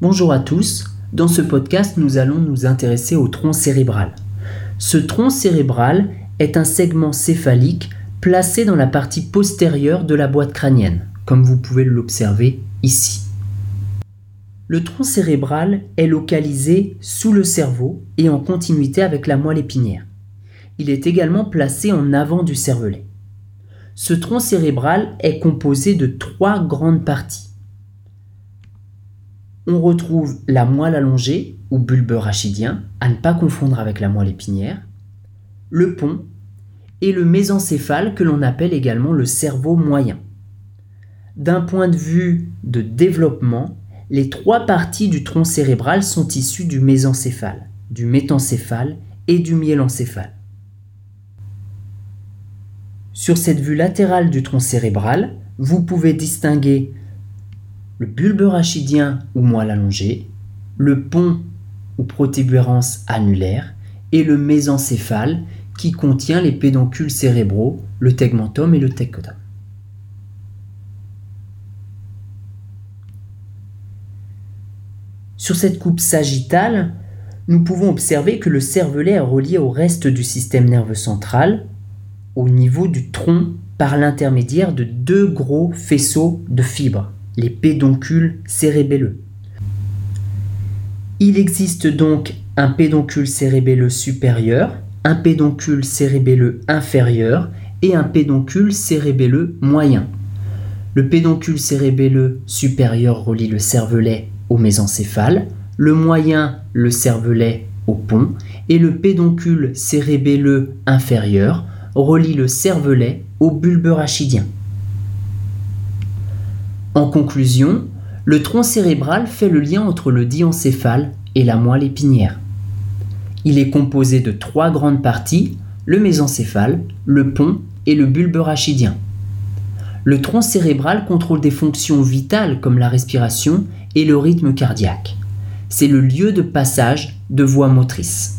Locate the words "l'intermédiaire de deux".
83.96-85.26